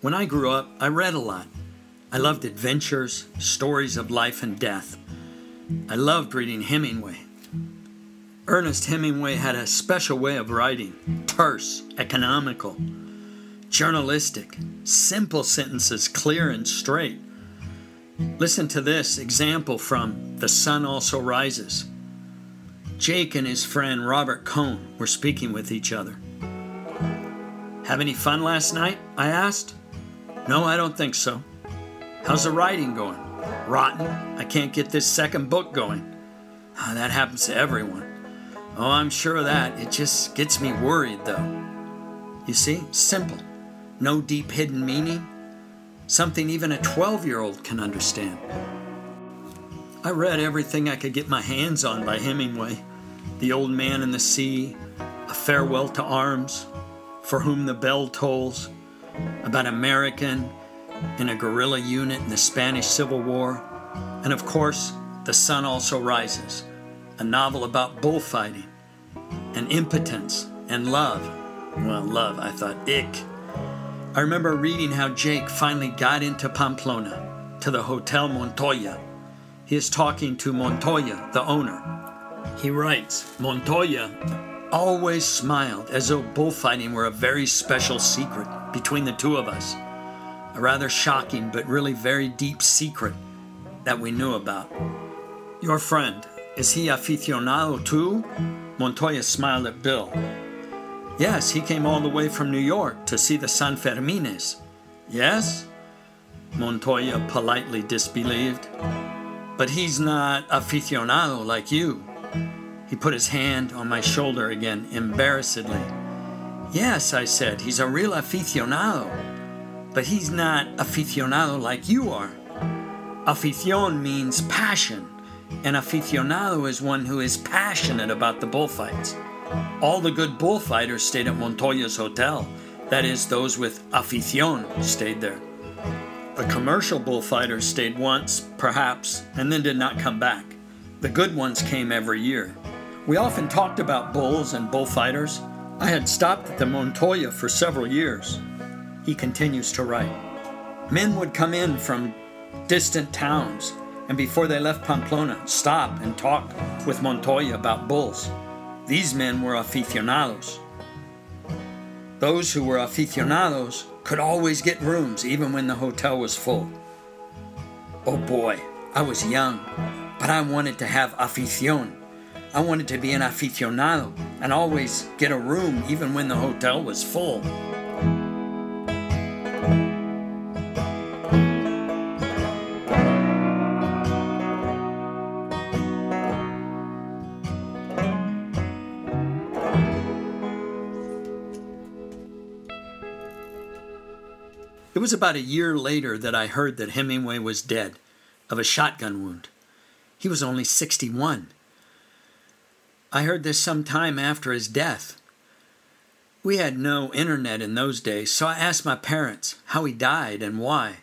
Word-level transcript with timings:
When 0.00 0.14
I 0.14 0.26
grew 0.26 0.52
up, 0.52 0.70
I 0.78 0.86
read 0.86 1.14
a 1.14 1.18
lot. 1.18 1.48
I 2.12 2.18
loved 2.18 2.44
adventures, 2.44 3.26
stories 3.40 3.96
of 3.96 4.12
life 4.12 4.44
and 4.44 4.56
death. 4.56 4.96
I 5.88 5.96
loved 5.96 6.34
reading 6.34 6.62
Hemingway. 6.62 7.18
Ernest 8.46 8.84
Hemingway 8.86 9.34
had 9.34 9.56
a 9.56 9.66
special 9.66 10.16
way 10.16 10.36
of 10.36 10.50
writing 10.50 11.24
terse, 11.26 11.82
economical, 11.98 12.76
journalistic, 13.70 14.56
simple 14.84 15.42
sentences, 15.42 16.06
clear 16.06 16.48
and 16.48 16.66
straight. 16.66 17.18
Listen 18.38 18.68
to 18.68 18.80
this 18.80 19.18
example 19.18 19.78
from 19.78 20.38
The 20.38 20.48
Sun 20.48 20.86
Also 20.86 21.20
Rises. 21.20 21.86
Jake 22.98 23.34
and 23.34 23.48
his 23.48 23.64
friend 23.64 24.06
Robert 24.06 24.44
Cohn 24.44 24.94
were 24.96 25.08
speaking 25.08 25.52
with 25.52 25.72
each 25.72 25.92
other. 25.92 26.20
Have 27.84 28.00
any 28.00 28.14
fun 28.14 28.44
last 28.44 28.74
night? 28.74 28.98
I 29.16 29.26
asked. 29.28 29.74
No, 30.48 30.64
I 30.64 30.78
don't 30.78 30.96
think 30.96 31.14
so. 31.14 31.42
How's 32.24 32.44
the 32.44 32.50
writing 32.50 32.94
going? 32.94 33.18
Rotten. 33.66 34.06
I 34.38 34.44
can't 34.44 34.72
get 34.72 34.88
this 34.88 35.06
second 35.06 35.50
book 35.50 35.74
going. 35.74 36.16
Oh, 36.80 36.94
that 36.94 37.10
happens 37.10 37.44
to 37.46 37.54
everyone. 37.54 38.02
Oh, 38.78 38.90
I'm 38.90 39.10
sure 39.10 39.36
of 39.36 39.44
that. 39.44 39.78
It 39.78 39.90
just 39.90 40.34
gets 40.34 40.58
me 40.58 40.72
worried, 40.72 41.22
though. 41.26 41.66
You 42.46 42.54
see? 42.54 42.82
Simple. 42.92 43.36
No 44.00 44.22
deep 44.22 44.50
hidden 44.50 44.86
meaning. 44.86 45.26
Something 46.06 46.48
even 46.48 46.72
a 46.72 46.80
12 46.80 47.26
year 47.26 47.40
old 47.40 47.62
can 47.62 47.78
understand. 47.78 48.38
I 50.02 50.12
read 50.12 50.40
everything 50.40 50.88
I 50.88 50.96
could 50.96 51.12
get 51.12 51.28
my 51.28 51.42
hands 51.42 51.84
on 51.84 52.06
by 52.06 52.18
Hemingway 52.18 52.82
The 53.40 53.52
Old 53.52 53.70
Man 53.70 54.00
and 54.00 54.14
the 54.14 54.18
Sea, 54.18 54.74
A 55.28 55.34
Farewell 55.34 55.90
to 55.90 56.02
Arms, 56.02 56.64
For 57.22 57.40
Whom 57.40 57.66
the 57.66 57.74
Bell 57.74 58.08
Tolls, 58.08 58.70
about 59.44 59.66
American 59.66 60.50
in 61.18 61.28
a 61.28 61.34
guerrilla 61.34 61.78
unit 61.78 62.20
in 62.20 62.28
the 62.28 62.36
Spanish 62.36 62.86
Civil 62.86 63.20
War, 63.20 63.62
and 64.24 64.32
of 64.32 64.44
course, 64.44 64.92
The 65.24 65.32
Sun 65.32 65.64
Also 65.64 66.00
Rises, 66.00 66.64
a 67.18 67.24
novel 67.24 67.64
about 67.64 68.00
bullfighting 68.00 68.64
and 69.54 69.70
impotence 69.72 70.48
and 70.68 70.90
love. 70.90 71.26
Well, 71.76 72.02
love, 72.02 72.38
I 72.38 72.50
thought, 72.50 72.88
ick. 72.88 73.08
I 74.14 74.20
remember 74.20 74.56
reading 74.56 74.90
how 74.90 75.10
Jake 75.10 75.48
finally 75.48 75.88
got 75.88 76.22
into 76.22 76.48
Pamplona, 76.48 77.56
to 77.60 77.70
the 77.70 77.82
Hotel 77.82 78.28
Montoya. 78.28 78.98
He 79.64 79.76
is 79.76 79.90
talking 79.90 80.36
to 80.38 80.52
Montoya, 80.52 81.30
the 81.32 81.42
owner. 81.42 81.82
He 82.60 82.70
writes 82.70 83.38
Montoya 83.38 84.10
always 84.72 85.24
smiled 85.24 85.90
as 85.90 86.08
though 86.08 86.22
bullfighting 86.22 86.92
were 86.92 87.06
a 87.06 87.10
very 87.10 87.46
special 87.46 87.98
secret 87.98 88.46
between 88.72 89.04
the 89.04 89.12
two 89.12 89.36
of 89.36 89.48
us. 89.48 89.74
A 90.54 90.60
rather 90.60 90.88
shocking 90.88 91.50
but 91.52 91.66
really 91.66 91.92
very 91.92 92.28
deep 92.28 92.62
secret 92.62 93.14
that 93.84 93.98
we 93.98 94.10
knew 94.10 94.34
about. 94.34 94.70
Your 95.60 95.78
friend, 95.78 96.26
is 96.56 96.72
he 96.72 96.86
aficionado 96.86 97.84
too? 97.84 98.24
Montoya 98.78 99.22
smiled 99.22 99.66
at 99.66 99.82
Bill. 99.82 100.12
Yes, 101.18 101.50
he 101.50 101.60
came 101.60 101.86
all 101.86 102.00
the 102.00 102.08
way 102.08 102.28
from 102.28 102.50
New 102.50 102.58
York 102.58 103.06
to 103.06 103.18
see 103.18 103.36
the 103.36 103.48
San 103.48 103.76
Fermines. 103.76 104.56
Yes? 105.08 105.66
Montoya 106.54 107.24
politely 107.28 107.82
disbelieved. 107.82 108.68
But 109.56 109.70
he's 109.70 109.98
not 109.98 110.48
aficionado 110.48 111.44
like 111.44 111.72
you. 111.72 112.04
He 112.88 112.96
put 112.96 113.12
his 113.14 113.28
hand 113.28 113.72
on 113.72 113.88
my 113.88 114.00
shoulder 114.00 114.50
again, 114.50 114.86
embarrassedly. 114.92 115.80
Yes, 116.70 117.14
I 117.14 117.24
said, 117.24 117.60
he's 117.60 117.80
a 117.80 117.86
real 117.86 118.12
aficionado. 118.12 119.08
But 119.94 120.04
he's 120.04 120.30
not 120.30 120.76
aficionado 120.76 121.60
like 121.60 121.88
you 121.88 122.10
are. 122.10 122.30
Aficion 123.26 124.00
means 124.00 124.42
passion, 124.42 125.08
and 125.64 125.76
aficionado 125.76 126.68
is 126.68 126.82
one 126.82 127.06
who 127.06 127.20
is 127.20 127.38
passionate 127.38 128.10
about 128.10 128.40
the 128.40 128.46
bullfights. 128.46 129.16
All 129.80 130.00
the 130.00 130.10
good 130.10 130.36
bullfighters 130.36 131.02
stayed 131.02 131.26
at 131.26 131.36
Montoya's 131.36 131.96
hotel. 131.96 132.46
That 132.90 133.04
is, 133.04 133.26
those 133.26 133.58
with 133.58 133.88
aficion 133.90 134.82
stayed 134.82 135.20
there. 135.20 135.40
The 136.36 136.44
commercial 136.44 136.98
bullfighters 136.98 137.66
stayed 137.66 137.98
once, 137.98 138.46
perhaps, 138.58 139.24
and 139.36 139.50
then 139.50 139.62
did 139.62 139.76
not 139.76 139.98
come 139.98 140.20
back. 140.20 140.44
The 141.00 141.08
good 141.08 141.34
ones 141.34 141.62
came 141.62 141.92
every 141.92 142.20
year. 142.20 142.54
We 143.06 143.16
often 143.16 143.48
talked 143.48 143.80
about 143.80 144.12
bulls 144.12 144.52
and 144.52 144.70
bullfighters. 144.70 145.40
I 145.80 145.86
had 145.90 146.08
stopped 146.08 146.50
at 146.50 146.58
the 146.58 146.66
Montoya 146.66 147.30
for 147.30 147.48
several 147.48 147.86
years. 147.86 148.40
He 149.06 149.14
continues 149.14 149.70
to 149.72 149.84
write. 149.84 150.10
Men 150.90 151.14
would 151.14 151.32
come 151.32 151.54
in 151.54 151.78
from 151.78 152.12
distant 152.66 153.12
towns, 153.12 153.72
and 154.08 154.18
before 154.18 154.48
they 154.48 154.58
left 154.58 154.84
Pamplona, 154.84 155.40
stop 155.46 156.00
and 156.00 156.18
talk 156.18 156.52
with 156.84 157.00
Montoya 157.00 157.54
about 157.54 157.86
bulls. 157.86 158.28
These 158.88 159.14
men 159.14 159.40
were 159.40 159.54
aficionados. 159.54 160.58
Those 162.18 162.52
who 162.52 162.64
were 162.64 162.78
aficionados 162.78 163.86
could 164.02 164.18
always 164.18 164.60
get 164.60 164.80
rooms 164.80 165.24
even 165.24 165.52
when 165.52 165.68
the 165.68 165.76
hotel 165.76 166.18
was 166.18 166.36
full. 166.36 166.68
Oh 168.04 168.16
boy, 168.16 168.58
I 168.94 169.02
was 169.02 169.24
young, 169.24 169.60
but 170.18 170.28
I 170.28 170.40
wanted 170.40 170.76
to 170.78 170.86
have 170.86 171.16
afición. 171.18 171.97
I 172.54 172.60
wanted 172.60 172.88
to 172.88 172.98
be 172.98 173.12
an 173.12 173.20
aficionado 173.20 174.12
and 174.40 174.52
always 174.52 175.06
get 175.18 175.30
a 175.30 175.38
room 175.38 175.84
even 175.88 176.14
when 176.14 176.28
the 176.28 176.36
hotel 176.36 176.82
was 176.82 177.04
full. 177.04 177.42
It 194.94 195.00
was 195.00 195.12
about 195.12 195.36
a 195.36 195.40
year 195.40 195.76
later 195.78 196.18
that 196.18 196.34
I 196.34 196.46
heard 196.48 196.76
that 196.78 196.90
Hemingway 196.90 197.38
was 197.38 197.62
dead 197.62 197.98
of 198.50 198.58
a 198.58 198.64
shotgun 198.64 199.22
wound. 199.22 199.48
He 200.18 200.28
was 200.28 200.42
only 200.42 200.64
61. 200.64 201.48
I 203.10 203.22
heard 203.22 203.42
this 203.42 203.58
some 203.58 203.84
time 203.84 204.18
after 204.18 204.52
his 204.52 204.68
death. 204.68 205.20
We 206.42 206.58
had 206.58 206.78
no 206.78 207.12
internet 207.14 207.62
in 207.62 207.74
those 207.74 208.00
days, 208.00 208.30
so 208.30 208.46
I 208.46 208.58
asked 208.58 208.84
my 208.84 208.96
parents 208.96 209.56
how 209.66 209.84
he 209.84 209.92
died 209.92 210.42
and 210.42 210.58
why. 210.58 210.98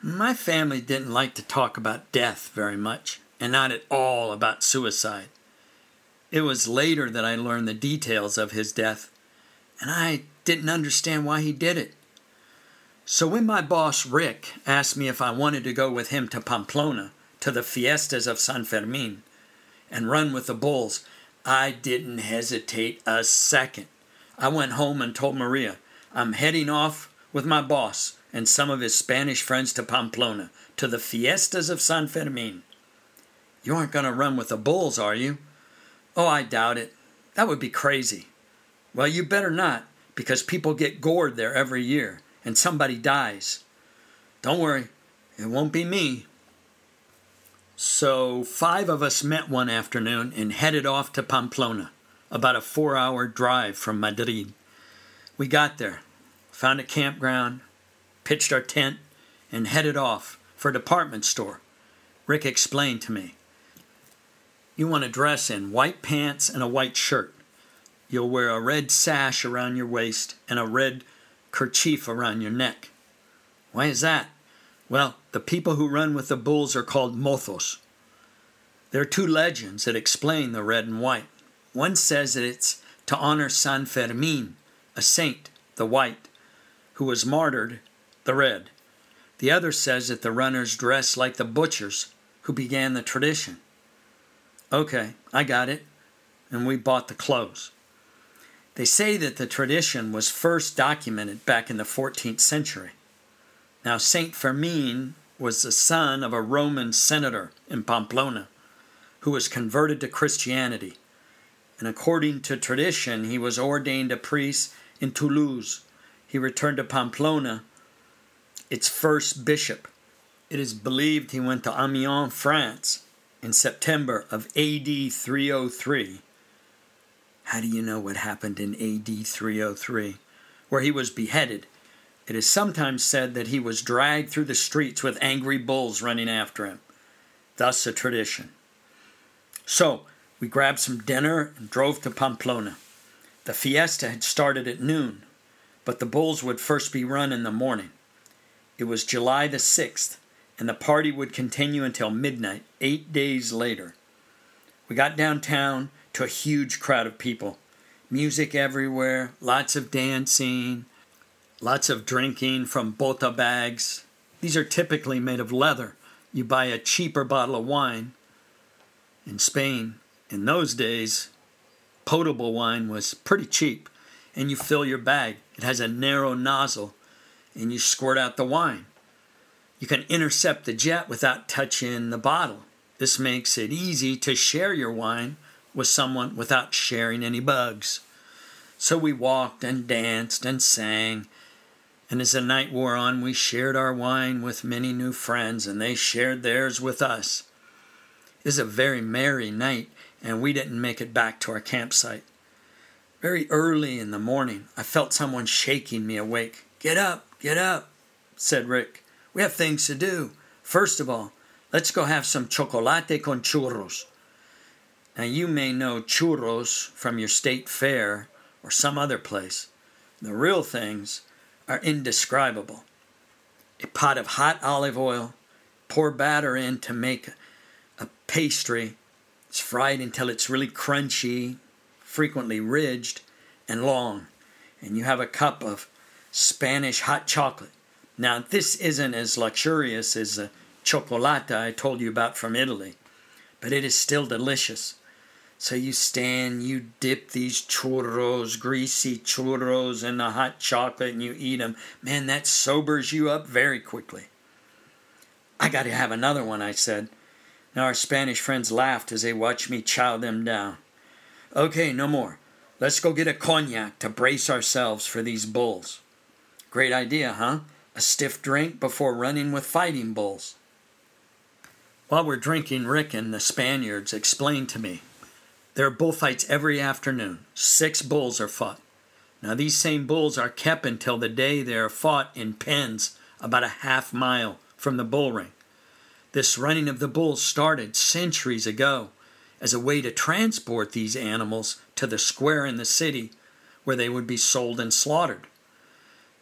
My 0.00 0.34
family 0.34 0.80
didn't 0.80 1.12
like 1.12 1.34
to 1.34 1.42
talk 1.42 1.76
about 1.76 2.10
death 2.12 2.50
very 2.54 2.76
much, 2.76 3.20
and 3.38 3.52
not 3.52 3.70
at 3.70 3.84
all 3.90 4.32
about 4.32 4.64
suicide. 4.64 5.28
It 6.30 6.40
was 6.40 6.66
later 6.66 7.10
that 7.10 7.24
I 7.24 7.36
learned 7.36 7.68
the 7.68 7.74
details 7.74 8.38
of 8.38 8.52
his 8.52 8.72
death, 8.72 9.10
and 9.80 9.90
I 9.90 10.22
didn't 10.44 10.70
understand 10.70 11.26
why 11.26 11.42
he 11.42 11.52
did 11.52 11.76
it. 11.76 11.94
So 13.04 13.28
when 13.28 13.44
my 13.44 13.60
boss 13.60 14.06
Rick 14.06 14.54
asked 14.66 14.96
me 14.96 15.08
if 15.08 15.20
I 15.20 15.30
wanted 15.30 15.62
to 15.64 15.72
go 15.72 15.90
with 15.90 16.08
him 16.08 16.26
to 16.28 16.40
Pamplona 16.40 17.12
to 17.40 17.50
the 17.50 17.62
fiestas 17.62 18.26
of 18.26 18.38
San 18.38 18.64
Fermin 18.64 19.22
and 19.92 20.10
run 20.10 20.32
with 20.32 20.46
the 20.48 20.54
bulls, 20.54 21.04
I 21.44 21.70
didn't 21.70 22.18
hesitate 22.18 23.02
a 23.06 23.22
second. 23.22 23.86
I 24.38 24.48
went 24.48 24.72
home 24.72 25.00
and 25.00 25.14
told 25.14 25.36
Maria, 25.36 25.76
I'm 26.12 26.32
heading 26.32 26.68
off 26.68 27.12
with 27.32 27.44
my 27.44 27.62
boss 27.62 28.16
and 28.32 28.48
some 28.48 28.70
of 28.70 28.80
his 28.80 28.94
Spanish 28.94 29.42
friends 29.42 29.72
to 29.74 29.82
Pamplona 29.82 30.50
to 30.78 30.88
the 30.88 30.98
fiestas 30.98 31.68
of 31.70 31.80
San 31.80 32.08
Fermin. 32.08 32.62
You 33.62 33.76
aren't 33.76 33.92
going 33.92 34.06
to 34.06 34.12
run 34.12 34.36
with 34.36 34.48
the 34.48 34.56
bulls, 34.56 34.98
are 34.98 35.14
you? 35.14 35.38
Oh, 36.16 36.26
I 36.26 36.42
doubt 36.42 36.78
it. 36.78 36.94
That 37.34 37.46
would 37.46 37.60
be 37.60 37.70
crazy. 37.70 38.26
Well, 38.94 39.06
you 39.06 39.24
better 39.24 39.50
not, 39.50 39.84
because 40.14 40.42
people 40.42 40.74
get 40.74 41.00
gored 41.00 41.36
there 41.36 41.54
every 41.54 41.82
year 41.82 42.20
and 42.44 42.58
somebody 42.58 42.96
dies. 42.96 43.64
Don't 44.42 44.58
worry, 44.58 44.88
it 45.38 45.46
won't 45.46 45.72
be 45.72 45.84
me. 45.84 46.26
So, 47.76 48.44
five 48.44 48.88
of 48.88 49.02
us 49.02 49.24
met 49.24 49.48
one 49.48 49.68
afternoon 49.68 50.32
and 50.36 50.52
headed 50.52 50.86
off 50.86 51.12
to 51.14 51.22
Pamplona, 51.22 51.90
about 52.30 52.56
a 52.56 52.60
four 52.60 52.96
hour 52.96 53.26
drive 53.26 53.76
from 53.76 53.98
Madrid. 53.98 54.52
We 55.38 55.48
got 55.48 55.78
there, 55.78 56.02
found 56.50 56.80
a 56.80 56.84
campground, 56.84 57.60
pitched 58.24 58.52
our 58.52 58.60
tent, 58.60 58.98
and 59.50 59.66
headed 59.66 59.96
off 59.96 60.38
for 60.54 60.68
a 60.68 60.72
department 60.72 61.24
store. 61.24 61.60
Rick 62.26 62.46
explained 62.46 63.02
to 63.02 63.12
me 63.12 63.34
You 64.76 64.86
want 64.86 65.04
to 65.04 65.10
dress 65.10 65.50
in 65.50 65.72
white 65.72 66.02
pants 66.02 66.48
and 66.48 66.62
a 66.62 66.68
white 66.68 66.96
shirt. 66.96 67.34
You'll 68.08 68.30
wear 68.30 68.50
a 68.50 68.60
red 68.60 68.90
sash 68.90 69.44
around 69.44 69.76
your 69.76 69.86
waist 69.86 70.36
and 70.48 70.58
a 70.58 70.66
red 70.66 71.04
kerchief 71.50 72.06
around 72.06 72.42
your 72.42 72.50
neck. 72.50 72.90
Why 73.72 73.86
is 73.86 74.02
that? 74.02 74.28
Well, 74.88 75.16
the 75.32 75.40
people 75.40 75.76
who 75.76 75.88
run 75.88 76.14
with 76.14 76.28
the 76.28 76.36
bulls 76.36 76.76
are 76.76 76.82
called 76.82 77.18
mozos. 77.18 77.78
There 78.90 79.00
are 79.00 79.06
two 79.06 79.26
legends 79.26 79.84
that 79.84 79.96
explain 79.96 80.52
the 80.52 80.62
red 80.62 80.86
and 80.86 81.00
white. 81.00 81.24
One 81.72 81.96
says 81.96 82.34
that 82.34 82.44
it's 82.44 82.82
to 83.06 83.16
honor 83.16 83.48
San 83.48 83.86
Fermin, 83.86 84.56
a 84.94 85.02
saint, 85.02 85.50
the 85.76 85.86
white, 85.86 86.28
who 86.94 87.06
was 87.06 87.24
martyred 87.24 87.80
the 88.24 88.34
red. 88.34 88.70
The 89.38 89.50
other 89.50 89.72
says 89.72 90.08
that 90.08 90.22
the 90.22 90.30
runners 90.30 90.76
dress 90.76 91.16
like 91.16 91.36
the 91.36 91.44
butchers 91.44 92.14
who 92.42 92.52
began 92.52 92.92
the 92.92 93.02
tradition. 93.02 93.58
Okay, 94.72 95.14
I 95.32 95.44
got 95.44 95.68
it. 95.68 95.84
And 96.50 96.66
we 96.66 96.76
bought 96.76 97.08
the 97.08 97.14
clothes. 97.14 97.72
They 98.74 98.84
say 98.84 99.16
that 99.16 99.36
the 99.36 99.46
tradition 99.46 100.12
was 100.12 100.30
first 100.30 100.76
documented 100.76 101.44
back 101.44 101.70
in 101.70 101.76
the 101.76 101.84
14th 101.84 102.40
century. 102.40 102.90
Now, 103.84 103.96
Saint 103.98 104.34
Fermin 104.34 105.14
was 105.38 105.62
the 105.62 105.72
son 105.72 106.22
of 106.22 106.32
a 106.32 106.40
Roman 106.40 106.92
senator 106.92 107.50
in 107.68 107.82
Pamplona 107.82 108.48
who 109.20 109.30
was 109.30 109.48
converted 109.48 110.00
to 110.00 110.08
Christianity. 110.08 110.94
And 111.78 111.88
according 111.88 112.42
to 112.42 112.56
tradition, 112.56 113.24
he 113.24 113.38
was 113.38 113.58
ordained 113.58 114.12
a 114.12 114.16
priest 114.16 114.72
in 115.00 115.12
Toulouse. 115.12 115.84
He 116.26 116.38
returned 116.38 116.76
to 116.76 116.84
Pamplona 116.84 117.64
its 118.70 118.88
first 118.88 119.44
bishop. 119.44 119.88
It 120.48 120.60
is 120.60 120.74
believed 120.74 121.30
he 121.30 121.40
went 121.40 121.64
to 121.64 121.72
Amiens, 121.72 122.32
France, 122.32 123.04
in 123.42 123.52
September 123.52 124.26
of 124.30 124.46
AD 124.56 125.12
303. 125.12 126.20
How 127.44 127.60
do 127.60 127.66
you 127.66 127.82
know 127.82 127.98
what 127.98 128.16
happened 128.16 128.60
in 128.60 128.74
AD 128.74 129.26
303? 129.26 130.16
Where 130.68 130.80
he 130.80 130.90
was 130.90 131.10
beheaded. 131.10 131.66
It 132.26 132.36
is 132.36 132.48
sometimes 132.48 133.04
said 133.04 133.34
that 133.34 133.48
he 133.48 133.58
was 133.58 133.82
dragged 133.82 134.30
through 134.30 134.44
the 134.44 134.54
streets 134.54 135.02
with 135.02 135.18
angry 135.20 135.58
bulls 135.58 136.02
running 136.02 136.28
after 136.28 136.66
him. 136.66 136.80
Thus, 137.56 137.86
a 137.86 137.92
tradition. 137.92 138.50
So, 139.66 140.02
we 140.38 140.48
grabbed 140.48 140.78
some 140.78 140.98
dinner 140.98 141.52
and 141.56 141.70
drove 141.70 142.00
to 142.02 142.10
Pamplona. 142.10 142.76
The 143.44 143.54
fiesta 143.54 144.08
had 144.08 144.22
started 144.22 144.68
at 144.68 144.80
noon, 144.80 145.24
but 145.84 145.98
the 145.98 146.06
bulls 146.06 146.42
would 146.42 146.60
first 146.60 146.92
be 146.92 147.04
run 147.04 147.32
in 147.32 147.42
the 147.42 147.50
morning. 147.50 147.90
It 148.78 148.84
was 148.84 149.04
July 149.04 149.48
the 149.48 149.58
6th, 149.58 150.16
and 150.58 150.68
the 150.68 150.74
party 150.74 151.10
would 151.10 151.32
continue 151.32 151.82
until 151.82 152.10
midnight, 152.10 152.62
eight 152.80 153.12
days 153.12 153.52
later. 153.52 153.94
We 154.88 154.96
got 154.96 155.16
downtown 155.16 155.90
to 156.12 156.24
a 156.24 156.28
huge 156.28 156.78
crowd 156.78 157.06
of 157.06 157.18
people. 157.18 157.58
Music 158.10 158.54
everywhere, 158.54 159.32
lots 159.40 159.74
of 159.74 159.90
dancing, 159.90 160.84
lots 161.62 161.88
of 161.88 162.04
drinking 162.04 162.66
from 162.66 162.90
bota 162.90 163.30
bags. 163.30 164.04
These 164.40 164.56
are 164.56 164.64
typically 164.64 165.20
made 165.20 165.40
of 165.40 165.52
leather. 165.52 165.94
You 166.34 166.44
buy 166.44 166.66
a 166.66 166.78
cheaper 166.78 167.24
bottle 167.24 167.54
of 167.54 167.64
wine. 167.64 168.12
In 169.26 169.38
Spain, 169.38 169.94
in 170.28 170.44
those 170.44 170.74
days, 170.74 171.30
potable 172.04 172.52
wine 172.52 172.88
was 172.88 173.14
pretty 173.14 173.46
cheap, 173.46 173.88
and 174.34 174.50
you 174.50 174.56
fill 174.56 174.84
your 174.84 174.98
bag. 174.98 175.36
It 175.56 175.62
has 175.62 175.78
a 175.78 175.86
narrow 175.86 176.34
nozzle 176.34 176.94
and 177.54 177.72
you 177.72 177.78
squirt 177.78 178.18
out 178.18 178.36
the 178.36 178.44
wine. 178.44 178.86
You 179.78 179.86
can 179.86 180.04
intercept 180.08 180.64
the 180.64 180.72
jet 180.72 181.08
without 181.08 181.48
touching 181.48 182.10
the 182.10 182.18
bottle. 182.18 182.60
This 182.98 183.18
makes 183.18 183.58
it 183.58 183.72
easy 183.72 184.16
to 184.16 184.34
share 184.34 184.72
your 184.72 184.92
wine 184.92 185.36
with 185.74 185.86
someone 185.86 186.36
without 186.36 186.74
sharing 186.74 187.24
any 187.24 187.40
bugs. 187.40 188.00
So 188.78 188.96
we 188.96 189.12
walked 189.12 189.64
and 189.64 189.86
danced 189.86 190.46
and 190.46 190.62
sang. 190.62 191.26
And 192.12 192.20
as 192.20 192.32
the 192.32 192.40
night 192.40 192.70
wore 192.70 192.94
on, 192.94 193.22
we 193.22 193.32
shared 193.32 193.74
our 193.74 193.92
wine 193.92 194.42
with 194.42 194.62
many 194.62 194.92
new 194.92 195.12
friends, 195.12 195.66
and 195.66 195.80
they 195.80 195.94
shared 195.94 196.42
theirs 196.42 196.80
with 196.80 197.02
us. 197.02 197.44
It 198.40 198.48
was 198.48 198.58
a 198.58 198.64
very 198.64 199.00
merry 199.00 199.50
night, 199.50 199.88
and 200.22 200.40
we 200.42 200.52
didn't 200.52 200.80
make 200.80 201.00
it 201.00 201.14
back 201.14 201.40
to 201.40 201.52
our 201.52 201.60
campsite. 201.60 202.22
Very 203.22 203.50
early 203.50 203.98
in 203.98 204.10
the 204.10 204.18
morning, 204.18 204.68
I 204.76 204.82
felt 204.82 205.14
someone 205.14 205.46
shaking 205.46 206.06
me 206.06 206.16
awake. 206.18 206.66
Get 206.78 206.98
up, 206.98 207.26
Get 207.42 207.58
up, 207.58 207.88
said 208.36 208.68
Rick. 208.68 209.04
We 209.34 209.42
have 209.42 209.54
things 209.54 209.88
to 209.88 209.96
do. 209.96 210.30
First 210.62 211.00
of 211.00 211.10
all, 211.10 211.32
let's 211.72 211.90
go 211.90 212.04
have 212.04 212.24
some 212.24 212.46
chocolate 212.46 213.20
con 213.22 213.40
churros. 213.40 214.04
Now, 215.16 215.24
you 215.24 215.48
may 215.48 215.72
know 215.72 216.00
churros 216.00 216.90
from 216.90 217.18
your 217.18 217.28
state 217.28 217.68
fair 217.68 218.28
or 218.62 218.70
some 218.70 218.96
other 218.96 219.18
place. 219.18 219.66
The 220.20 220.34
real 220.34 220.62
things 220.62 221.22
are 221.68 221.80
indescribable. 221.80 222.84
A 223.82 223.86
pot 223.86 224.18
of 224.18 224.26
hot 224.28 224.62
olive 224.62 224.96
oil, 224.96 225.34
pour 225.88 226.10
batter 226.10 226.56
in 226.56 226.78
to 226.80 226.92
make 226.92 227.28
a 227.98 228.08
pastry. 228.26 228.96
It's 229.48 229.60
fried 229.60 230.00
until 230.00 230.28
it's 230.28 230.48
really 230.48 230.68
crunchy, 230.68 231.56
frequently 232.00 232.60
ridged, 232.60 233.22
and 233.68 233.84
long. 233.84 234.26
And 234.80 234.96
you 234.96 235.04
have 235.04 235.20
a 235.20 235.26
cup 235.26 235.62
of 235.62 235.88
Spanish 236.30 237.00
hot 237.00 237.26
chocolate. 237.26 237.70
Now, 238.16 238.44
this 238.48 238.76
isn't 238.76 239.14
as 239.14 239.38
luxurious 239.38 240.16
as 240.16 240.36
the 240.36 240.50
chocolate 240.84 241.50
I 241.50 241.72
told 241.72 242.00
you 242.00 242.08
about 242.08 242.36
from 242.36 242.56
Italy, 242.56 242.96
but 243.60 243.72
it 243.72 243.84
is 243.84 243.94
still 243.94 244.26
delicious. 244.26 244.96
So 245.62 245.76
you 245.76 245.92
stand, 245.92 246.64
you 246.64 246.86
dip 246.98 247.30
these 247.30 247.62
churros, 247.62 248.58
greasy 248.58 249.16
churros, 249.16 250.02
in 250.02 250.16
the 250.16 250.30
hot 250.30 250.58
chocolate 250.58 251.12
and 251.12 251.22
you 251.22 251.36
eat 251.38 251.58
them. 251.58 251.76
Man, 252.02 252.26
that 252.26 252.48
sobers 252.48 253.12
you 253.12 253.30
up 253.30 253.46
very 253.46 253.78
quickly. 253.78 254.24
I 255.60 255.68
got 255.68 255.84
to 255.84 255.92
have 255.92 256.10
another 256.10 256.42
one, 256.42 256.62
I 256.62 256.72
said. 256.72 257.10
Now 257.76 257.84
our 257.84 257.94
Spanish 257.94 258.40
friends 258.40 258.72
laughed 258.72 259.12
as 259.12 259.22
they 259.22 259.32
watched 259.32 259.70
me 259.70 259.82
chow 259.82 260.16
them 260.16 260.44
down. 260.44 260.78
Okay, 261.54 261.92
no 261.92 262.08
more. 262.08 262.40
Let's 262.80 262.98
go 262.98 263.12
get 263.12 263.28
a 263.28 263.32
cognac 263.32 264.00
to 264.00 264.08
brace 264.08 264.50
ourselves 264.50 265.06
for 265.06 265.22
these 265.22 265.46
bulls. 265.46 266.00
Great 266.72 266.92
idea, 266.92 267.34
huh? 267.34 267.60
A 267.94 268.00
stiff 268.00 268.42
drink 268.42 268.80
before 268.80 269.14
running 269.14 269.52
with 269.52 269.64
fighting 269.64 270.12
bulls. 270.12 270.56
While 272.08 272.24
we're 272.24 272.34
drinking, 272.34 272.88
Rick 272.88 273.14
and 273.14 273.32
the 273.32 273.38
Spaniards 273.38 274.12
explained 274.12 274.68
to 274.70 274.80
me 274.80 275.02
there 275.74 275.86
are 275.86 275.90
bullfights 275.90 276.48
every 276.48 276.80
afternoon. 276.80 277.40
Six 277.54 278.02
bulls 278.02 278.40
are 278.40 278.48
fought. 278.48 278.80
Now, 279.42 279.54
these 279.54 279.76
same 279.76 280.06
bulls 280.06 280.38
are 280.38 280.48
kept 280.48 280.86
until 280.86 281.18
the 281.18 281.28
day 281.28 281.62
they 281.62 281.74
are 281.74 281.88
fought 281.88 282.30
in 282.34 282.54
pens 282.54 283.18
about 283.40 283.64
a 283.64 283.68
half 283.68 284.12
mile 284.12 284.58
from 284.76 284.96
the 284.96 285.04
bull 285.04 285.32
ring. 285.32 285.52
This 286.32 286.56
running 286.56 286.88
of 286.88 286.98
the 286.98 287.08
bulls 287.08 287.42
started 287.42 287.96
centuries 287.96 288.66
ago 288.66 289.10
as 289.60 289.74
a 289.74 289.80
way 289.80 290.00
to 290.00 290.10
transport 290.10 290.92
these 290.92 291.16
animals 291.16 291.80
to 291.96 292.06
the 292.06 292.18
square 292.18 292.64
in 292.64 292.76
the 292.76 292.84
city 292.84 293.32
where 293.84 293.96
they 293.96 294.08
would 294.08 294.26
be 294.26 294.36
sold 294.36 294.78
and 294.78 294.92
slaughtered 294.92 295.46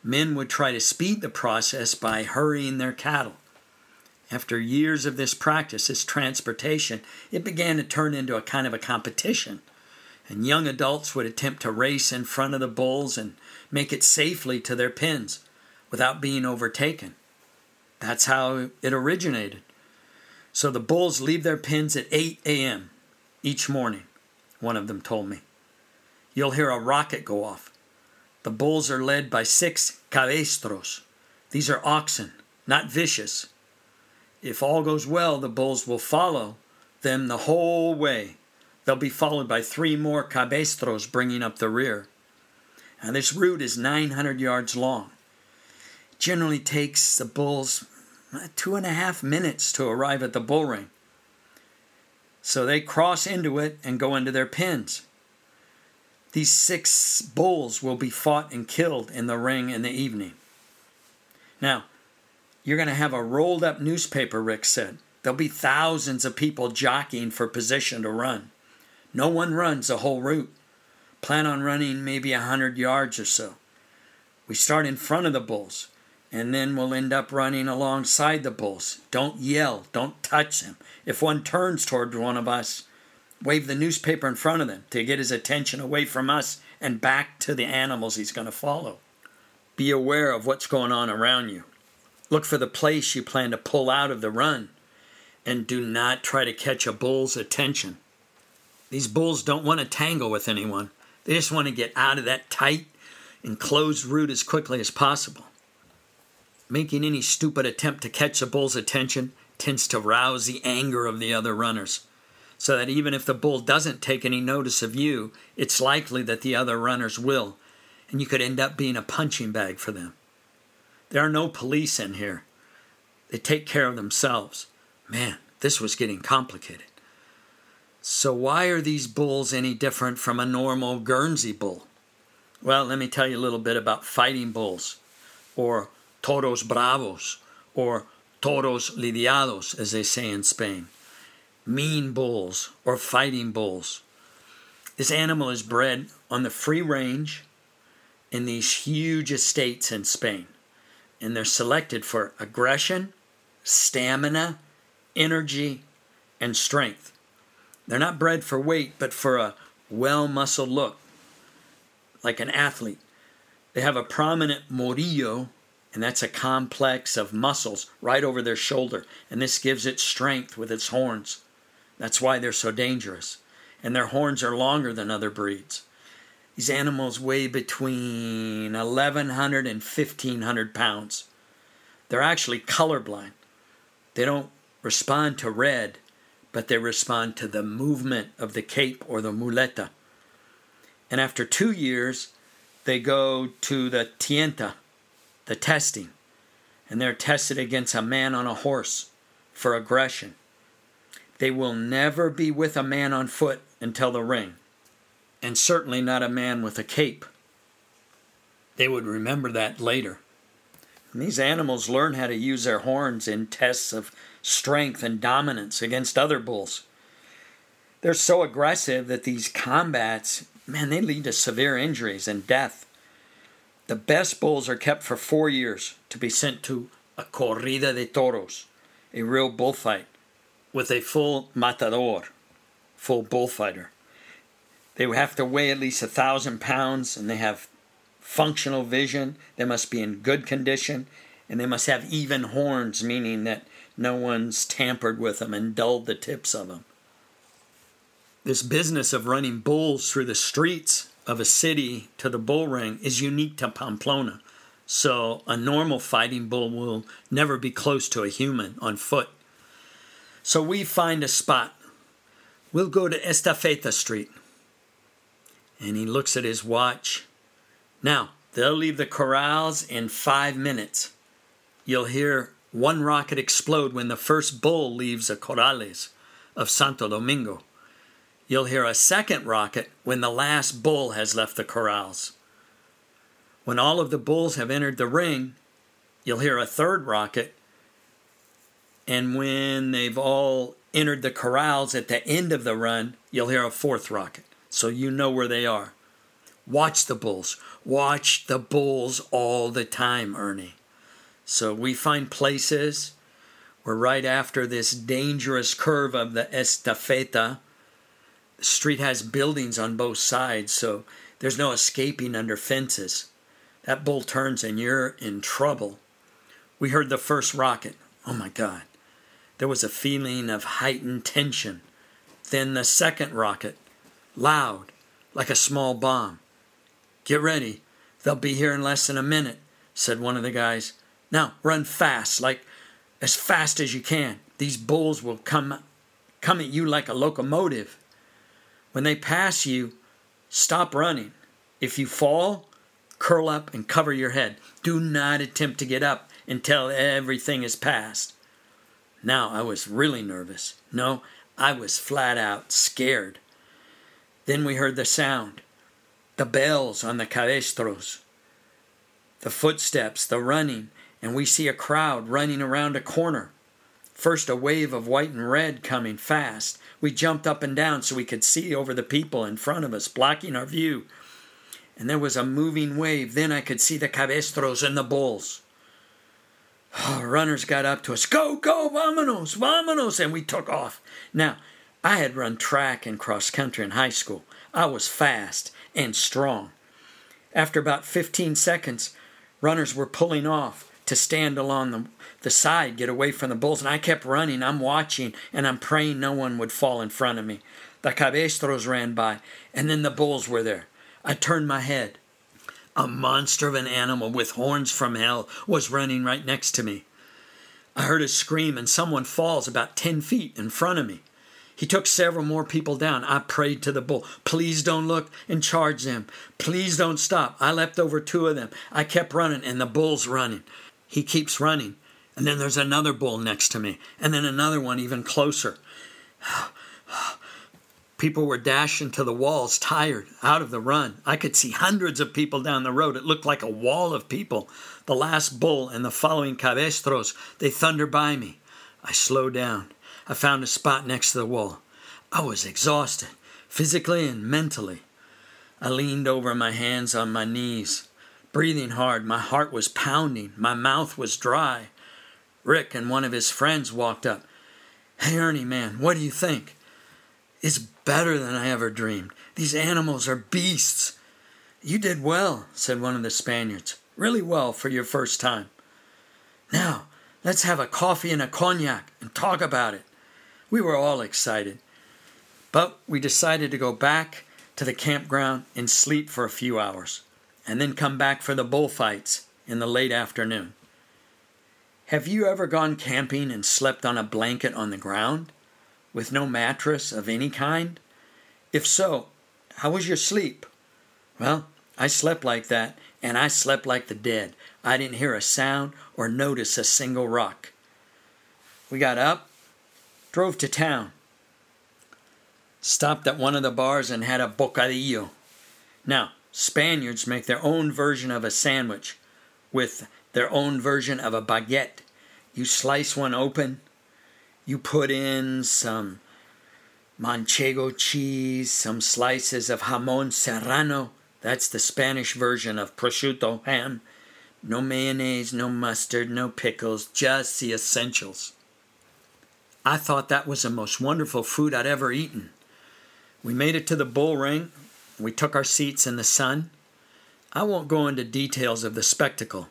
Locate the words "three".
39.62-39.96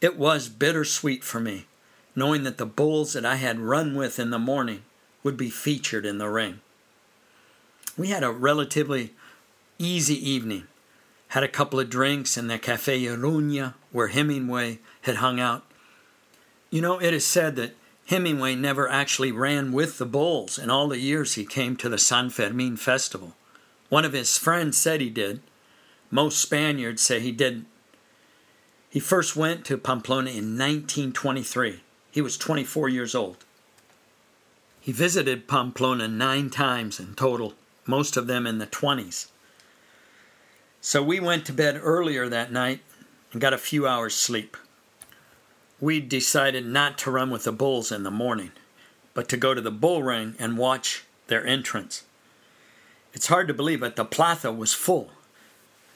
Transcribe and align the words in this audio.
It 0.00 0.18
was 0.18 0.48
bittersweet 0.48 1.24
for 1.24 1.40
me, 1.40 1.66
knowing 2.14 2.42
that 2.42 2.58
the 2.58 2.66
bulls 2.66 3.14
that 3.14 3.24
I 3.24 3.36
had 3.36 3.58
run 3.58 3.94
with 3.94 4.18
in 4.18 4.30
the 4.30 4.38
morning 4.38 4.82
would 5.22 5.36
be 5.36 5.50
featured 5.50 6.04
in 6.04 6.18
the 6.18 6.28
ring. 6.28 6.60
We 7.96 8.08
had 8.08 8.22
a 8.22 8.30
relatively 8.30 9.14
easy 9.78 10.16
evening. 10.28 10.66
Had 11.28 11.42
a 11.42 11.48
couple 11.48 11.80
of 11.80 11.88
drinks 11.88 12.36
in 12.36 12.48
the 12.48 12.58
Cafe 12.58 13.00
Iruña 13.02 13.74
where 13.90 14.08
Hemingway 14.08 14.80
had 15.02 15.16
hung 15.16 15.40
out. 15.40 15.64
You 16.70 16.82
know, 16.82 17.00
it 17.00 17.14
is 17.14 17.26
said 17.26 17.56
that 17.56 17.74
Hemingway 18.06 18.54
never 18.54 18.88
actually 18.88 19.32
ran 19.32 19.72
with 19.72 19.98
the 19.98 20.06
bulls 20.06 20.58
in 20.58 20.70
all 20.70 20.88
the 20.88 20.98
years 20.98 21.34
he 21.34 21.44
came 21.44 21.76
to 21.76 21.88
the 21.88 21.98
San 21.98 22.30
Fermin 22.30 22.76
festival. 22.76 23.34
One 23.88 24.04
of 24.04 24.12
his 24.12 24.38
friends 24.38 24.76
said 24.76 25.00
he 25.00 25.10
did. 25.10 25.40
Most 26.10 26.40
Spaniards 26.40 27.02
say 27.02 27.20
he 27.20 27.32
didn't. 27.32 27.66
He 28.90 29.00
first 29.00 29.36
went 29.36 29.64
to 29.66 29.78
Pamplona 29.78 30.30
in 30.30 30.58
1923. 30.58 31.80
He 32.10 32.20
was 32.20 32.36
24 32.36 32.88
years 32.90 33.14
old. 33.14 33.38
He 34.80 34.92
visited 34.92 35.48
Pamplona 35.48 36.08
nine 36.08 36.50
times 36.50 36.98
in 37.00 37.14
total, 37.14 37.54
most 37.86 38.16
of 38.16 38.26
them 38.26 38.46
in 38.46 38.58
the 38.58 38.66
20s. 38.66 39.28
So 40.80 41.02
we 41.02 41.20
went 41.20 41.46
to 41.46 41.52
bed 41.52 41.80
earlier 41.80 42.28
that 42.28 42.52
night 42.52 42.80
and 43.32 43.40
got 43.40 43.54
a 43.54 43.58
few 43.58 43.86
hours' 43.86 44.14
sleep 44.14 44.56
we 45.82 45.98
decided 45.98 46.64
not 46.64 46.96
to 46.96 47.10
run 47.10 47.28
with 47.28 47.42
the 47.42 47.50
bulls 47.50 47.90
in 47.90 48.04
the 48.04 48.10
morning, 48.10 48.52
but 49.14 49.28
to 49.28 49.36
go 49.36 49.52
to 49.52 49.60
the 49.60 49.70
bull 49.72 50.00
ring 50.00 50.36
and 50.38 50.56
watch 50.56 51.04
their 51.26 51.44
entrance. 51.44 52.04
It's 53.12 53.26
hard 53.26 53.48
to 53.48 53.54
believe, 53.54 53.80
but 53.80 53.96
the 53.96 54.04
plaza 54.04 54.52
was 54.52 54.72
full. 54.72 55.10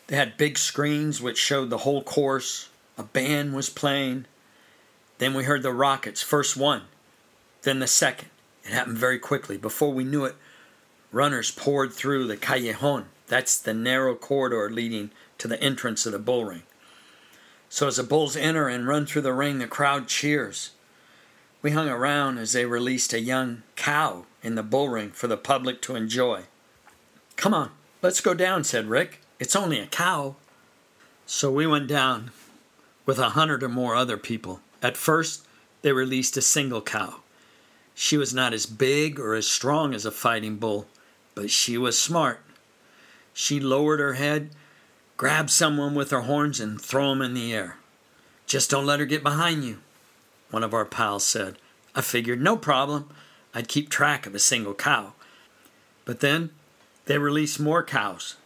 They 0.08 0.16
had 0.16 0.36
big 0.36 0.58
screens 0.58 1.22
which 1.22 1.38
showed 1.38 1.70
the 1.70 1.78
whole 1.78 2.02
course. 2.02 2.68
A 2.98 3.04
band 3.04 3.54
was 3.54 3.70
playing. 3.70 4.26
Then 5.18 5.34
we 5.34 5.44
heard 5.44 5.62
the 5.62 5.72
rockets, 5.72 6.20
first 6.20 6.56
one, 6.56 6.82
then 7.62 7.78
the 7.78 7.86
second. 7.86 8.30
It 8.64 8.72
happened 8.72 8.98
very 8.98 9.20
quickly. 9.20 9.56
Before 9.56 9.92
we 9.92 10.02
knew 10.02 10.24
it, 10.24 10.34
runners 11.12 11.52
poured 11.52 11.92
through 11.92 12.26
the 12.26 12.36
callejon. 12.36 13.04
That's 13.28 13.56
the 13.56 13.72
narrow 13.72 14.16
corridor 14.16 14.68
leading 14.68 15.12
to 15.38 15.46
the 15.46 15.62
entrance 15.62 16.06
of 16.06 16.12
the 16.12 16.18
bull 16.18 16.44
ring. 16.44 16.64
So 17.68 17.88
as 17.88 17.96
the 17.96 18.02
bulls 18.02 18.36
enter 18.36 18.68
and 18.68 18.86
run 18.86 19.06
through 19.06 19.22
the 19.22 19.32
ring, 19.32 19.58
the 19.58 19.66
crowd 19.66 20.08
cheers. 20.08 20.70
We 21.62 21.72
hung 21.72 21.88
around 21.88 22.38
as 22.38 22.52
they 22.52 22.64
released 22.64 23.12
a 23.12 23.20
young 23.20 23.62
cow 23.74 24.24
in 24.42 24.54
the 24.54 24.62
bull 24.62 24.88
ring 24.88 25.10
for 25.10 25.26
the 25.26 25.36
public 25.36 25.82
to 25.82 25.96
enjoy. 25.96 26.42
Come 27.36 27.52
on, 27.52 27.70
let's 28.02 28.20
go 28.20 28.34
down, 28.34 28.64
said 28.64 28.86
Rick. 28.86 29.20
It's 29.38 29.56
only 29.56 29.80
a 29.80 29.86
cow. 29.86 30.36
So 31.26 31.50
we 31.50 31.66
went 31.66 31.88
down 31.88 32.30
with 33.04 33.18
a 33.18 33.30
hundred 33.30 33.62
or 33.62 33.68
more 33.68 33.94
other 33.94 34.16
people. 34.16 34.60
At 34.82 34.96
first, 34.96 35.44
they 35.82 35.92
released 35.92 36.36
a 36.36 36.42
single 36.42 36.82
cow. 36.82 37.16
She 37.94 38.16
was 38.16 38.32
not 38.32 38.52
as 38.52 38.66
big 38.66 39.18
or 39.18 39.34
as 39.34 39.46
strong 39.46 39.94
as 39.94 40.04
a 40.04 40.10
fighting 40.10 40.56
bull, 40.56 40.86
but 41.34 41.50
she 41.50 41.76
was 41.76 42.00
smart. 42.00 42.40
She 43.32 43.58
lowered 43.58 44.00
her 44.00 44.14
head 44.14 44.50
Grab 45.16 45.48
someone 45.48 45.94
with 45.94 46.10
her 46.10 46.22
horns 46.22 46.60
and 46.60 46.80
throw 46.80 47.10
'em 47.10 47.22
in 47.22 47.32
the 47.32 47.54
air. 47.54 47.78
Just 48.46 48.70
don't 48.70 48.84
let 48.84 49.00
her 49.00 49.06
get 49.06 49.22
behind 49.22 49.64
you, 49.64 49.80
one 50.50 50.62
of 50.62 50.74
our 50.74 50.84
pals 50.84 51.24
said. 51.24 51.56
I 51.94 52.02
figured, 52.02 52.42
no 52.42 52.56
problem. 52.56 53.08
I'd 53.54 53.68
keep 53.68 53.88
track 53.88 54.26
of 54.26 54.34
a 54.34 54.38
single 54.38 54.74
cow. 54.74 55.14
But 56.04 56.20
then 56.20 56.50
they 57.06 57.16
released 57.16 57.58
more 57.58 57.82
cows. 57.82 58.36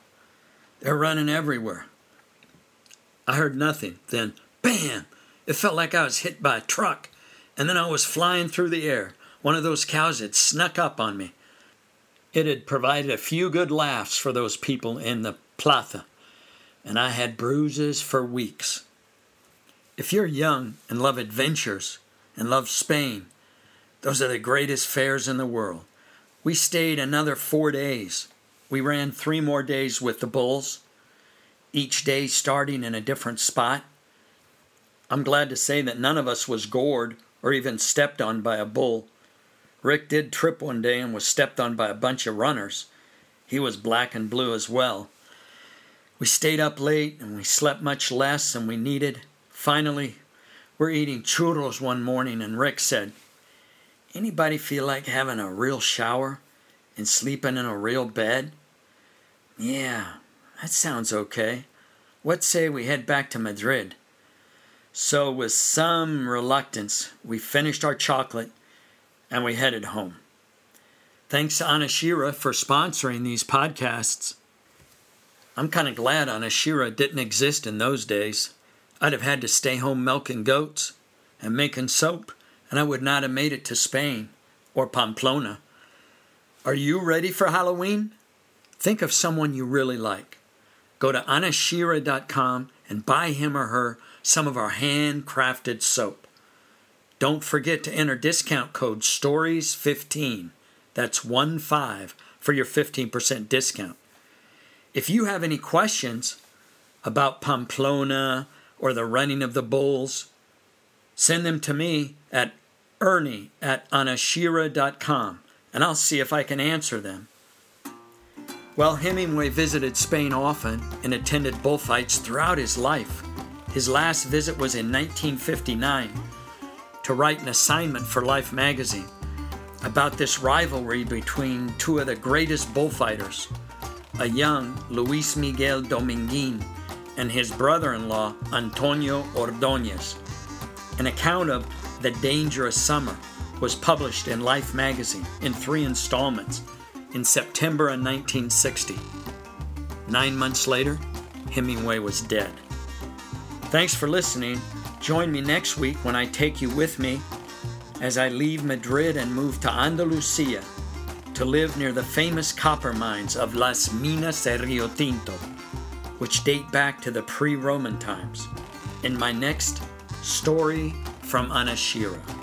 They're 0.79 0.97
running 0.97 1.29
everywhere. 1.29 1.87
I 3.27 3.35
heard 3.35 3.57
nothing. 3.57 3.99
Then, 4.09 4.35
bam! 4.63 5.07
It 5.47 5.55
felt 5.55 5.75
like 5.75 5.95
I 5.95 6.05
was 6.05 6.19
hit 6.19 6.41
by 6.41 6.59
a 6.59 6.63
truck. 6.63 7.09
And 7.57 7.69
then 7.69 7.77
I 7.77 7.89
was 7.89 8.05
flying 8.05 8.49
through 8.49 8.69
the 8.69 8.89
air. 8.89 9.15
One 9.43 9.57
of 9.57 9.65
those 9.65 9.85
cows 9.85 10.21
had 10.21 10.37
snuck 10.37 10.79
up 10.79 11.01
on 11.01 11.17
me. 11.17 11.35
It 12.33 12.47
had 12.47 12.67
provided 12.67 13.11
a 13.11 13.19
few 13.19 13.51
good 13.51 13.73
laughs 13.73 14.17
for 14.17 14.33
those 14.33 14.57
people 14.57 14.99
in 14.99 15.23
the 15.23 15.37
plaza 15.57 16.07
and 16.85 16.99
I 16.99 17.11
had 17.11 17.37
bruises 17.37 18.01
for 18.01 18.25
weeks. 18.25 18.85
If 19.97 20.13
you're 20.13 20.27
young 20.27 20.75
and 20.89 21.01
love 21.01 21.19
adventures 21.19 21.99
and 22.37 22.49
love 22.49 22.69
Spain, 22.69 23.27
those 24.03 24.23
are 24.23 24.29
the 24.29 24.39
greatest 24.39 24.87
fairs 24.87 25.29
in 25.29 25.37
the 25.37 25.47
world. 25.47 25.85
We 26.43 26.55
stayed 26.55 26.99
another 26.99 27.37
four 27.37 27.71
days. 27.71 28.29
We 28.71 28.81
ran 28.81 29.13
three 29.13 29.41
more 29.41 29.63
days 29.63 30.01
with 30.01 30.21
the 30.21 30.27
bulls, 30.27 30.81
each 31.73 32.05
day 32.05 32.27
starting 32.27 32.83
in 32.83 32.95
a 32.95 33.01
different 33.01 33.41
spot. 33.41 33.85
I'm 35.11 35.23
glad 35.23 35.51
to 35.51 35.57
say 35.57 35.83
that 35.83 35.99
none 35.99 36.17
of 36.17 36.29
us 36.29 36.49
was 36.49 36.67
gored 36.67 37.17
or 37.43 37.53
even 37.53 37.79
stepped 37.79 38.23
on 38.23 38.41
by 38.41 38.57
a 38.57 38.65
bull. 38.65 39.07
Rick 39.83 40.09
did 40.09 40.33
trip 40.33 40.63
one 40.63 40.81
day 40.81 41.01
and 41.01 41.13
was 41.13 41.27
stepped 41.27 41.59
on 41.59 41.75
by 41.75 41.89
a 41.89 41.95
bunch 41.95 42.27
of 42.27 42.37
runners. 42.37 42.87
He 43.47 43.59
was 43.59 43.77
black 43.77 44.15
and 44.15 44.31
blue 44.31 44.55
as 44.55 44.69
well. 44.69 45.11
We 46.21 46.27
stayed 46.27 46.61
up 46.61 46.79
late 46.79 47.19
and 47.21 47.35
we 47.35 47.45
slept 47.45 47.81
much 47.81 48.13
less 48.13 48.53
than 48.53 48.67
we 48.67 48.77
needed. 48.77 49.23
Finally, 49.49 50.17
we're 50.77 50.91
eating 50.91 51.23
churros 51.23 51.81
one 51.81 52.03
morning 52.03 52.43
and 52.43 52.59
Rick 52.59 52.79
said, 52.79 53.13
Anybody 54.15 54.59
feel 54.59 54.87
like 54.87 55.07
having 55.07 55.41
a 55.41 55.53
real 55.53 55.81
shower 55.81 56.41
and 56.95 57.09
sleeping 57.09 57.57
in 57.57 57.65
a 57.65 57.77
real 57.77 58.05
bed? 58.05 58.53
Yeah, 59.59 60.15
that 60.61 60.71
sounds 60.71 61.11
okay. 61.11 61.65
What 62.23 62.45
say 62.45 62.69
we 62.69 62.85
head 62.85 63.07
back 63.07 63.31
to 63.31 63.39
Madrid? 63.39 63.95
So, 64.93 65.31
with 65.31 65.53
some 65.53 66.29
reluctance, 66.29 67.13
we 67.25 67.39
finished 67.39 67.85
our 67.85 67.95
chocolate 67.95 68.51
and 69.31 69.43
we 69.43 69.55
headed 69.55 69.87
home. 69.87 70.17
Thanks 71.31 71.59
to 71.59 71.65
Anashira 71.65 72.35
for 72.35 72.53
sponsoring 72.53 73.23
these 73.23 73.45
podcasts. 73.45 74.35
I'm 75.61 75.69
kind 75.69 75.89
of 75.89 75.95
glad 75.95 76.29
Anashira 76.29 76.97
didn't 76.97 77.19
exist 77.19 77.67
in 77.67 77.77
those 77.77 78.07
days. 78.07 78.55
I'd 78.99 79.13
have 79.13 79.21
had 79.21 79.43
to 79.43 79.47
stay 79.47 79.77
home 79.77 80.03
milking 80.03 80.43
goats 80.43 80.95
and 81.43 81.55
making 81.55 81.89
soap, 81.89 82.33
and 82.71 82.81
I 82.81 82.83
would 82.83 83.03
not 83.03 83.25
have 83.25 83.31
made 83.31 83.53
it 83.53 83.63
to 83.67 83.77
Spain 83.77 84.31
or 84.75 84.87
Pamplona. 84.87 85.59
Are 86.65 86.73
you 86.73 86.99
ready 86.99 87.31
for 87.31 87.49
Halloween? 87.49 88.13
Think 88.79 89.03
of 89.03 89.13
someone 89.13 89.53
you 89.53 89.67
really 89.67 89.99
like. 89.99 90.39
Go 90.99 91.13
to 91.13 91.21
anashira.com 91.29 92.71
and 92.89 93.05
buy 93.05 93.33
him 93.33 93.55
or 93.55 93.67
her 93.67 93.99
some 94.23 94.47
of 94.47 94.57
our 94.57 94.71
handcrafted 94.71 95.83
soap. 95.83 96.27
Don't 97.19 97.45
forget 97.45 97.85
to 97.85 97.93
enter 97.93 98.17
discount 98.17 98.73
code 98.73 99.01
STORIES15. 99.01 100.53
That's 100.95 101.23
1 101.23 101.59
5 101.59 102.15
for 102.39 102.55
your 102.55 102.65
15% 102.65 103.47
discount. 103.51 103.99
If 104.93 105.09
you 105.09 105.27
have 105.27 105.45
any 105.45 105.59
questions 105.59 106.41
about 107.05 107.41
Pamplona 107.41 108.49
or 108.79 108.93
the 108.93 109.05
running 109.05 109.43
of 109.43 109.55
the 109.55 109.63
bulls, 109.63 110.29
send 111.15 111.47
them 111.47 111.61
to 111.61 111.73
me 111.73 112.17
at 112.33 112.53
ernie 113.01 113.51
at 113.63 113.89
anashira.com 113.91 115.41
and 115.73 115.85
I'll 115.85 115.95
see 115.95 116.19
if 116.21 116.33
I 116.33 116.43
can 116.43 116.59
answer 116.59 117.01
them. 117.01 117.29
While 118.75 118.97
Hemingway 118.97 119.51
visited 119.51 119.97
Spain 119.97 120.33
often 120.33 120.83
and 121.05 121.15
attended 121.15 121.63
bullfights 121.63 122.19
throughout 122.19 122.59
his 122.59 122.77
life, 122.77 123.23
his 123.73 123.89
last 123.89 124.25
visit 124.25 124.59
was 124.59 124.75
in 124.75 124.87
1959 124.87 126.11
to 127.05 127.15
write 127.15 127.41
an 127.41 127.49
assignment 127.49 128.07
for 128.07 128.25
Life 128.25 128.53
magazine 128.53 129.09
about 129.85 130.19
this 130.19 130.41
rivalry 130.41 131.05
between 131.05 131.73
two 131.79 131.99
of 131.99 132.07
the 132.07 132.17
greatest 132.17 132.73
bullfighters, 132.75 133.49
a 134.21 134.29
young 134.29 134.79
Luis 134.91 135.35
Miguel 135.35 135.81
Dominguin 135.81 136.63
and 137.17 137.33
his 137.33 137.51
brother 137.51 137.95
in 137.95 138.07
law 138.09 138.35
Antonio 138.53 139.25
Ordonez. 139.35 140.17
An 140.99 141.07
account 141.07 141.49
of 141.49 141.67
The 142.03 142.11
Dangerous 142.11 142.79
Summer 142.79 143.17
was 143.61 143.75
published 143.75 144.29
in 144.29 144.43
Life 144.43 144.75
magazine 144.75 145.27
in 145.41 145.55
three 145.55 145.85
installments 145.85 146.63
in 147.15 147.25
September 147.25 147.89
of 147.89 148.01
1960. 148.01 148.99
Nine 150.09 150.37
months 150.37 150.67
later, 150.67 150.99
Hemingway 151.51 151.99
was 151.99 152.21
dead. 152.21 152.53
Thanks 153.73 153.95
for 153.95 154.07
listening. 154.09 154.61
Join 155.01 155.33
me 155.33 155.41
next 155.41 155.79
week 155.79 155.97
when 156.05 156.15
I 156.15 156.27
take 156.27 156.61
you 156.61 156.69
with 156.69 156.99
me 156.99 157.21
as 158.03 158.19
I 158.19 158.29
leave 158.29 158.65
Madrid 158.65 159.17
and 159.17 159.35
move 159.35 159.61
to 159.61 159.71
Andalusia 159.73 160.63
to 161.41 161.47
live 161.47 161.75
near 161.79 161.91
the 161.91 162.03
famous 162.03 162.53
copper 162.53 162.93
mines 162.93 163.35
of 163.35 163.55
Las 163.55 163.95
Minas 163.95 164.45
de 164.45 164.59
Rio 164.59 164.89
Tinto, 164.89 165.33
which 166.19 166.45
date 166.45 166.71
back 166.71 167.01
to 167.01 167.11
the 167.11 167.23
pre 167.23 167.57
Roman 167.57 167.99
times, 167.99 168.47
in 169.05 169.19
my 169.19 169.33
next 169.33 169.83
story 170.21 170.95
from 171.23 171.49
Anashira. 171.49 172.40